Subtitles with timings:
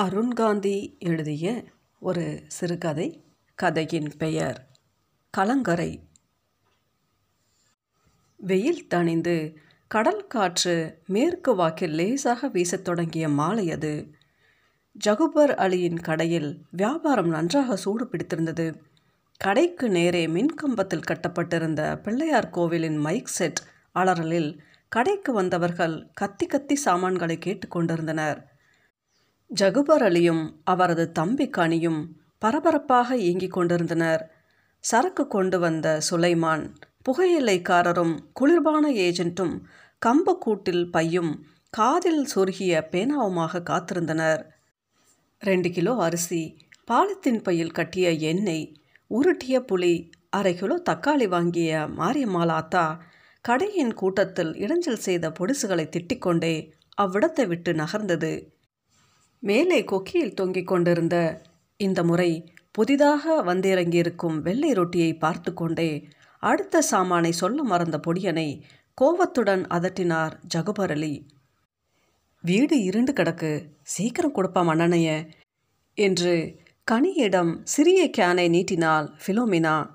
[0.00, 1.64] அருண்காந்தி எழுதிய
[2.00, 4.66] ஒரு சிறுகதை கதையின் பெயர்
[5.30, 6.02] கலங்கரை.
[8.36, 9.54] வெயில் தணிந்து
[9.88, 14.10] கடல் காற்று மேற்கு வாக்கில் லேசாக வீசத் தொடங்கிய மாலை அது.
[15.04, 18.82] ஜகுபர் அலியின் கடையில் வியாபாரம் நன்றாக சூடு பிடித்திருந்தது.
[19.38, 23.62] கடைக்கு நேரே மின்கம்பத்தில் கட்டப்பட்டிருந்த பிள்ளையார் கோவிலின் மைக் செட்
[23.94, 24.58] அலறலில்
[24.88, 28.42] கடைக்கு வந்தவர்கள் கத்தி கத்தி சாமான்களை கேட்டுக்கொண்டிருந்தனர்
[29.50, 32.00] ஜகுபர் அலியும் அவரது தம்பி கனியும்
[32.38, 34.22] பரபரப்பாக இயங்கிக் கொண்டிருந்தனர்.
[34.84, 36.64] சரக்கு கொண்டு வந்த சுலைமான்
[37.06, 39.54] புகையிலைக்காரரும் குளிர்பான ஏஜென்ட்டும்
[40.02, 41.32] கம்பக்கூட்டில் பையும்
[41.70, 44.42] காதில் சொருகிய பேனாவுமாக காத்திருந்தனர்.
[45.42, 46.42] ரெண்டு கிலோ அரிசி
[46.90, 48.66] பாலித்தீன் பையில் கட்டிய எண்ணெய்
[49.10, 49.94] உருட்டிய புளி
[50.30, 52.84] அரை கிலோ தக்காளி வாங்கிய மாரியம்மாள் ஆத்தா
[53.44, 56.54] கடையின் கூட்டத்தில் இடைஞ்சல் செய்த பொடிசுகளை திட்டிக்கொண்டே
[56.98, 58.32] அவ்விடத்தை விட்டு நகர்ந்தது.
[59.38, 61.42] மேலே கொக்கியில் தொங்கிக் கொண்டிருந்த
[61.76, 68.60] இந்த முறை புதிதாக வந்திறங்கியிருக்கும் வெள்ளை ரொட்டியை பார்த்து கொண்டே அடுத்த சாமானை சொல்ல மறந்த பொடியனை
[68.94, 71.26] கோவத்துடன் அதட்டினார் ஜகுபரளி
[72.42, 73.64] வீடு இருண்டு கிடக்கு.
[73.82, 75.28] சீக்கிரம் கொடுப்பா அண்ணனைய
[75.94, 76.58] என்று
[76.90, 79.90] கனியிடம் சிறிய கேனை நீட்டினாள் ஃபிலோமினா.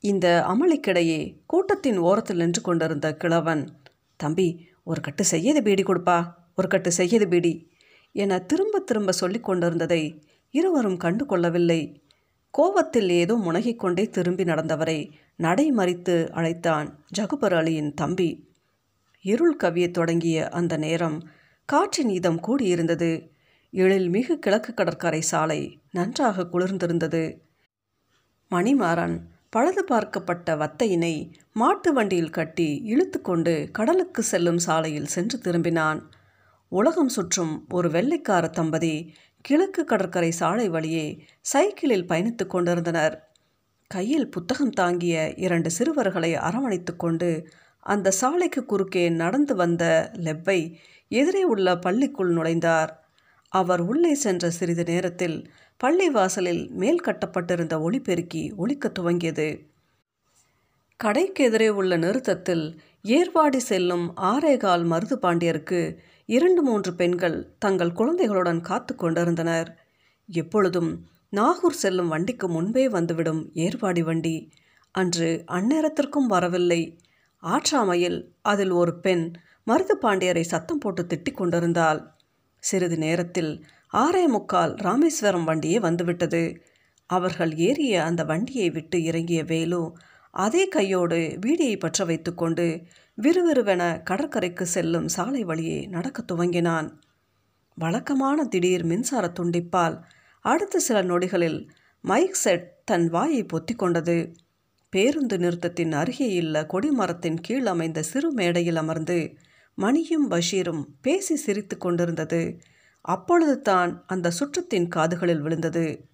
[0.00, 3.76] இந்த அமளிக்கிடையே கூட்டத்தின் ஓரத்தில் நின்று கொண்டிருந்த கிழவன்
[4.16, 6.34] தம்பி ஒரு கட்டு செய்யது பீடி கொடுப்பா.
[6.54, 7.72] ஒரு கட்டு செய்யது பீடி.
[8.16, 10.02] என திரும்ப திரும்ப சொல்லி கொண்டிருந்ததை
[10.50, 11.80] இருவரும் கண்டு கொள்ளவில்லை.
[12.58, 14.98] கோவத்தில் ஏதோ முனகிக்கொண்டே திரும்பி நடந்தவரை
[15.36, 18.30] நடை மறித்து அழைத்தான் ஜகுபர் அலியின் தம்பி.
[19.24, 21.18] இருள் கவியத் தொடங்கிய அந்த நேரம்
[21.64, 23.10] காற்றின் இதம் கூடியிருந்தது.
[23.72, 27.22] எழில் மிகு கிழக்கு கடற்கரை சாலை நன்றாக குளிர்ந்திருந்தது.
[28.50, 29.16] மணிமாறன்
[29.50, 31.14] பழுது பார்க்கப்பட்ட வத்தையினை
[31.52, 36.00] மாட்டு வண்டியில் கட்டி இழுத்து கொண்டு கடலுக்கு செல்லும் சாலையில் சென்று திரும்பினான்.
[36.78, 43.14] உலகம் சுற்றும் ஒரு வெள்ளைக்கார தம்பதி கிழக்கு கடற்கரை சாலை வழியே சைக்கிளில் பயணித்து கொண்டிருந்தனர்.
[43.90, 47.28] கையில் புத்தகம் தாங்கிய இரண்டு சிறுவர்களை அரவணைத்து கொண்டு
[47.78, 49.84] அந்த சாலைக்கு குறுக்கே நடந்து வந்த
[50.14, 50.58] லெப்பை
[51.08, 52.88] எதிரே உள்ள பள்ளிக்குள் நுழைந்தார்.
[53.48, 59.48] அவர் உள்ளே சென்ற சிறிது நேரத்தில் பள்ளி வாசலில் மேல் கட்டப்பட்டிருந்த ஒளிபெருக்கி ஒழிக்க துவங்கியது.
[60.96, 62.66] கடைக்கு எதிரே உள்ள நிறுத்தத்தில்
[63.04, 65.80] ஏர்வாடி செல்லும் ஆரேகால் மருது பாண்டியருக்கு
[66.26, 69.84] இரண்டு மூன்று பெண்கள் தங்கள் குழந்தைகளுடன் காத்து கொண்டிருந்தனர்.
[70.26, 74.50] எப்பொழுதும் நாகூர் செல்லும் வண்டிக்கு முன்பே வந்துவிடும் ஏர்வாடி வண்டி.
[74.90, 76.98] அன்று அந்நேரத்திற்கும் வரவில்லை.
[77.42, 79.32] ஆற்றாமையில் அதில் ஒரு பெண்
[79.66, 82.12] மருது பாண்டியரை சத்தம் போட்டு திட்டிக் கொண்டிருந்தாள்.
[82.58, 86.62] சிறிது நேரத்தில் ஆறே முக்கால் ராமேஸ்வரம் வண்டியே வந்துவிட்டது.
[87.06, 89.96] அவர்கள் ஏறிய அந்த வண்டியை விட்டு இறங்கிய வேலு
[90.34, 92.82] அதே கையோடு வீடியை பற்ற வைத்துக்கொண்டு
[93.22, 96.90] விறுவிறுவென கடற்கரைக்கு செல்லும் சாலை வழியே நடக்கத் துவங்கினான்.
[97.74, 100.02] வழக்கமான திடீர் மின்சார துண்டிப்பால்
[100.40, 101.68] அடுத்த சில நொடிகளில்
[102.00, 104.32] மைக் செட் தன் வாயை பொத்தி கொண்டது.
[104.88, 109.36] பேருந்து நிறுத்தத்தின் அருகேயுள்ள கொடிமரத்தின் கீழ் அமைந்த சிறு மேடையில் அமர்ந்து
[109.74, 112.58] மணியும் பஷீரும் பேசி சிரித்து கொண்டிருந்தது.
[113.00, 116.06] அப்பொழுது தான் அந்த சுற்றத்தின் காதுகளில் விழுந்தது.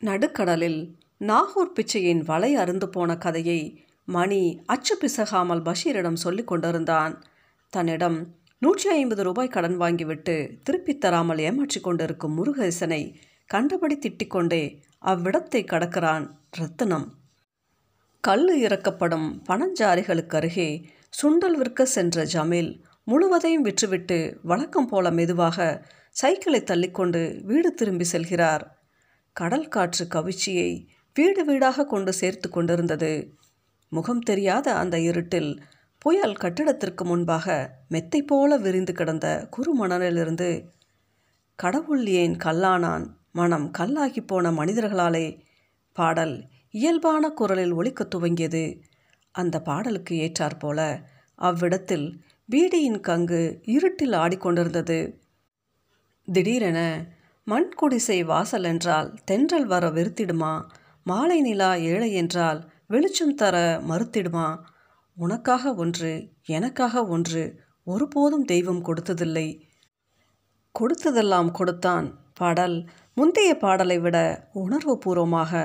[0.00, 3.60] நடுக்கடலில் நாகூர் பிச்சையின் வலை அருந்து போன கதையை
[4.08, 7.14] மணி அச்சு பிசகாமல் பஷீரிடம் சொல்லி கொண்டிருந்தான்.
[7.72, 8.18] தன்னிடம்
[8.58, 13.14] நூற்றி ஐம்பது ரூபாய் கடன் வாங்கிவிட்டு திருப்பித் தராமல் ஏமாற்றி கொண்டிருக்கும் முருகேசனை
[13.46, 14.62] கண்டபடி திட்டிக்கொண்டே
[15.04, 17.06] அவ்விடத்தை கடக்கிறான் ரத்தினம்.
[18.24, 20.70] கல் இறக்கப்படும் பணஞ்சாரிகளுக்கு அருகே
[21.22, 22.70] சுண்டல் விற்க சென்ற ஜமீல்
[23.04, 25.58] முழுவதையும் விற்றுவிட்டு வழக்கம் போல மெதுவாக
[26.16, 28.64] சைக்கிளை தள்ளிக்கொண்டு வீடு திரும்பி செல்கிறார்.
[29.32, 30.70] கடல் காற்று கவிச்சியை
[31.16, 33.12] வீடு வீடாக கொண்டு சேர்த்து கொண்டிருந்தது.
[33.92, 35.50] முகம் தெரியாத அந்த இருட்டில்
[35.98, 37.46] புயல் கட்டிடத்திற்கு முன்பாக
[37.88, 39.26] மெத்தை போல விரிந்து கிடந்த
[39.56, 40.48] குறுமணலிலிருந்து
[41.58, 43.06] கடவுள் ஏன் கல்லானான்?
[43.32, 45.26] மனம் கல்லாகி போன மனிதர்களாலே
[45.96, 46.36] பாடல்
[46.70, 48.64] இயல்பான குரலில் ஒலிக்க துவங்கியது.
[49.34, 50.80] அந்த பாடலுக்கு ஏற்றாற்போல
[51.38, 52.06] அவ்விடத்தில்
[52.48, 54.98] பீடியின் கங்கு இருட்டில் ஆடிக்கொண்டிருந்தது
[56.28, 56.80] திடீரென
[57.46, 60.52] மண் குடிசை வாசல் என்றால் தென்றல் வர வெறுத்திடுமா?
[61.08, 63.56] மாலை நிலா ஏழை என்றால் வெளிச்சம் தர
[63.88, 64.48] மறுத்திடுமா?
[65.16, 66.12] உனக்காக ஒன்று
[66.56, 67.42] எனக்காக ஒன்று
[67.86, 69.48] ஒருபோதும் தெய்வம் கொடுத்ததில்லை.
[70.74, 72.76] கொடுத்ததெல்லாம் கொடுத்தான் பாடல்.
[73.14, 74.18] முந்தைய பாடலை விட
[74.62, 75.62] உணர்வு பூர்வமாக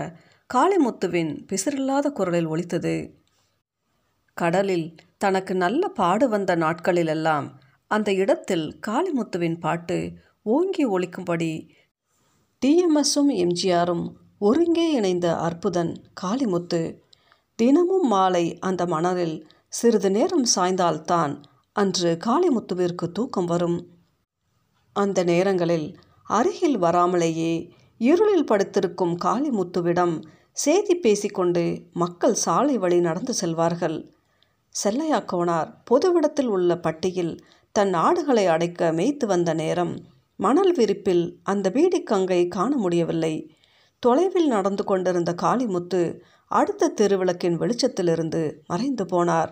[0.50, 2.96] காளிமுத்துவின் பிசிறில்லாத குரலில் ஒலித்தது.
[4.38, 4.88] கடலில்
[5.18, 7.48] தனக்கு நல்ல பாடு வந்த நாட்களிலெல்லாம்
[7.92, 9.98] அந்த இடத்தில் காளிமுத்துவின் பாட்டு
[10.56, 11.52] ஓங்கி ஒழிக்கும்படி
[12.62, 14.06] டிஎம்எஸும் எம்ஜிஆரும்
[14.46, 16.96] ஒருங்கே இணைந்த அற்புதன் காளிமுத்து.
[17.56, 21.34] தினமும் மாலை அந்த மணலில் சிறிது நேரம் சாய்ந்தால்தான்
[21.72, 23.88] அன்று காளிமுத்துவிற்கு தூக்கம் வரும்.
[24.94, 25.88] அந்த நேரங்களில்
[26.24, 27.54] அருகில் வராமலேயே
[27.98, 33.98] இருளில் படுத்திருக்கும் காளிமுத்துவிடம் செய்தி பேசிக்கொண்டு மக்கள் சாலை வழி நடந்து செல்வார்கள்.
[34.70, 37.34] செல்லையா கோனார் பொதுவிடத்தில் உள்ள பட்டியில்
[37.72, 39.96] தன் ஆடுகளை அடைக்க மேய்த்து வந்த நேரம்
[40.36, 43.36] மணல் விரிப்பில் அந்த பீடிக்கங்கை காண முடியவில்லை.
[44.04, 46.02] தொலைவில் நடந்து கொண்டிருந்த காளிமுத்து
[46.52, 49.52] அடுத்த தெருவிளக்கின் வெளிச்சத்திலிருந்து மறைந்து போனார்.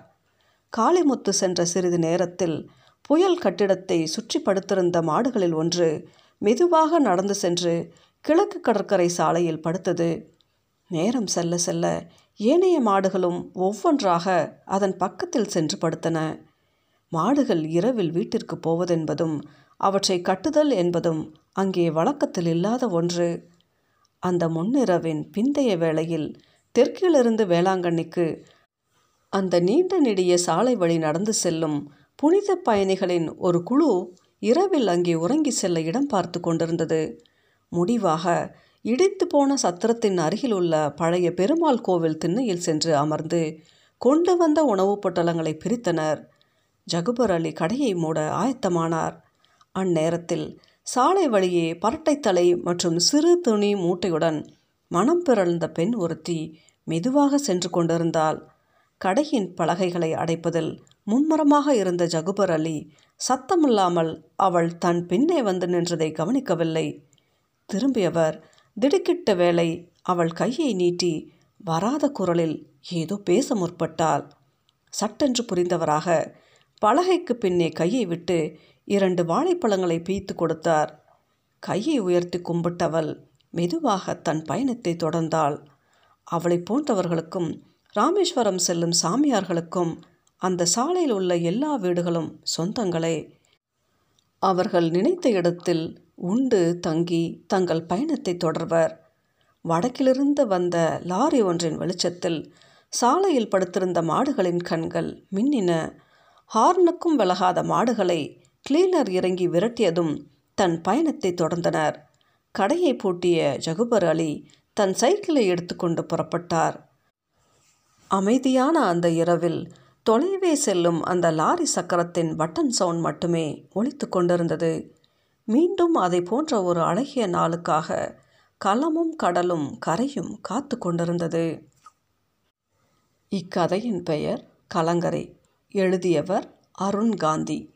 [0.74, 2.58] காளிமுத்து சென்ற சிறிது நேரத்தில்
[3.02, 5.88] புயல் கட்டிடத்தை சுற்றி படுத்திருந்த மாடுகளில் ஒன்று
[6.42, 7.74] மெதுவாக நடந்து சென்று
[8.26, 10.10] கிழக்கு கடற்கரை சாலையில் படுத்தது.
[10.90, 11.86] நேரம் செல்ல செல்ல
[12.40, 14.28] ஏனைய மாடுகளும் ஒவ்வொன்றாக
[14.66, 16.18] அதன் பக்கத்தில் சென்று படுத்தன.
[17.12, 19.36] மாடுகள் இரவில் வீட்டிற்கு போவதென்பதும்
[19.80, 21.22] அவற்றை கட்டுதல் என்பதும்
[21.54, 23.30] அங்கே வழக்கத்தில் இல்லாத ஒன்று.
[24.24, 26.28] அந்த முன்னிரவின் பிந்தைய வேளையில்
[26.76, 28.26] தெற்கிலிருந்து வேளாங்கண்ணிக்கு
[29.34, 31.78] அந்த நீண்ட நெடிய சாலை வழி நடந்து செல்லும்
[32.16, 33.92] புனித பயணிகளின் ஒரு குழு
[34.40, 37.22] இரவில் அங்கே உறங்கி செல்ல இடம் பார்த்து கொண்டிருந்தது.
[37.72, 38.26] முடிவாக
[38.86, 43.42] இடித்து போன சத்திரத்தின் அருகில் உள்ள பழைய பெருமாள் கோவில் திண்ணையில் சென்று அமர்ந்து
[44.02, 46.22] கொண்டு வந்த உணவுப் பொட்டலங்களை பிரித்தனர்.
[46.88, 49.16] ஜகுபர் அலி கடையை மூட ஆயத்தமானார்.
[49.80, 50.48] அந்நேரத்தில்
[50.88, 54.40] சாலை வழியே பரட்டைத்தலை மற்றும் சிறு துணி மூட்டையுடன்
[54.92, 56.40] மனம் பிறழ்ந்த பெண் ஒருத்தி
[56.88, 58.40] மெதுவாக சென்று கொண்டிருந்தாள்.
[59.02, 60.72] கடையின் பலகைகளை அடைப்பதில்
[61.04, 62.76] மும்முரமாக இருந்த ஜகுபர் அலி
[63.22, 66.86] சத்தமில்லாமல் அவள் தன் பின்னே வந்து நின்றதை கவனிக்கவில்லை.
[67.70, 68.36] திரும்பியவர்
[68.78, 69.70] திடுக்கிட்ட வேளை
[70.02, 71.14] அவள் கையை நீட்டி
[71.64, 72.58] வராத குரலில்
[72.92, 74.26] ஏதோ பேச முற்பட்டாள்.
[74.94, 76.08] சட்டென்று புரிந்தவராக
[76.82, 78.38] பலகைக்கு பின்னே கையை விட்டு
[78.84, 81.04] இரண்டு வாழைப்பழங்களை பீய்த்து கொடுத்தார்.
[81.60, 83.18] கையை உயர்த்தி கும்பிட்டவள்
[83.50, 85.66] மெதுவாக தன் பயணத்தை தொடர்ந்தாள்.
[86.24, 87.62] அவளை போன்றவர்களுக்கும்
[87.94, 89.98] ராமேஸ்வரம் செல்லும் சாமியார்களுக்கும்
[90.38, 93.30] அந்த சாலையில் உள்ள எல்லா வீடுகளும் சொந்தங்களே.
[94.40, 99.00] அவர்கள் நினைத்த இடத்தில் உண்டு தங்கி தங்கள் பயணத்தை தொடர்வர்.
[99.62, 102.54] வடக்கிலிருந்து வந்த லாரி ஒன்றின் வெளிச்சத்தில்
[102.90, 105.94] சாலையில் படுத்திருந்த மாடுகளின் கண்கள் மின்னின.
[106.56, 111.96] ஹார்னுக்கும் விலகாத மாடுகளை கிளீனர் இறங்கி விரட்டியதும் தன் பயணத்தை தொடர்ந்தனர்.
[112.52, 116.76] கடையை பூட்டிய ஜகுபர் அலி தன் சைக்கிளை எடுத்துக்கொண்டு புறப்பட்டார்.
[118.08, 119.72] அமைதியான அந்த இரவில்
[120.10, 124.96] தொலைவே செல்லும் அந்த லாரி சக்கரத்தின் பட்டன் சவுண்ட் மட்டுமே ஒழித்து கொண்டிருந்தது.
[125.44, 128.20] மீண்டும் அதை போன்ற ஒரு அழகிய நாளுக்காக
[128.66, 131.70] களமும் கடலும் கரையும் காத்து கொண்டிருந்தது.
[133.30, 135.36] இக்கதையின் பெயர் கலங்கரை.
[135.72, 137.71] எழுதியவர் அருண் காந்தி.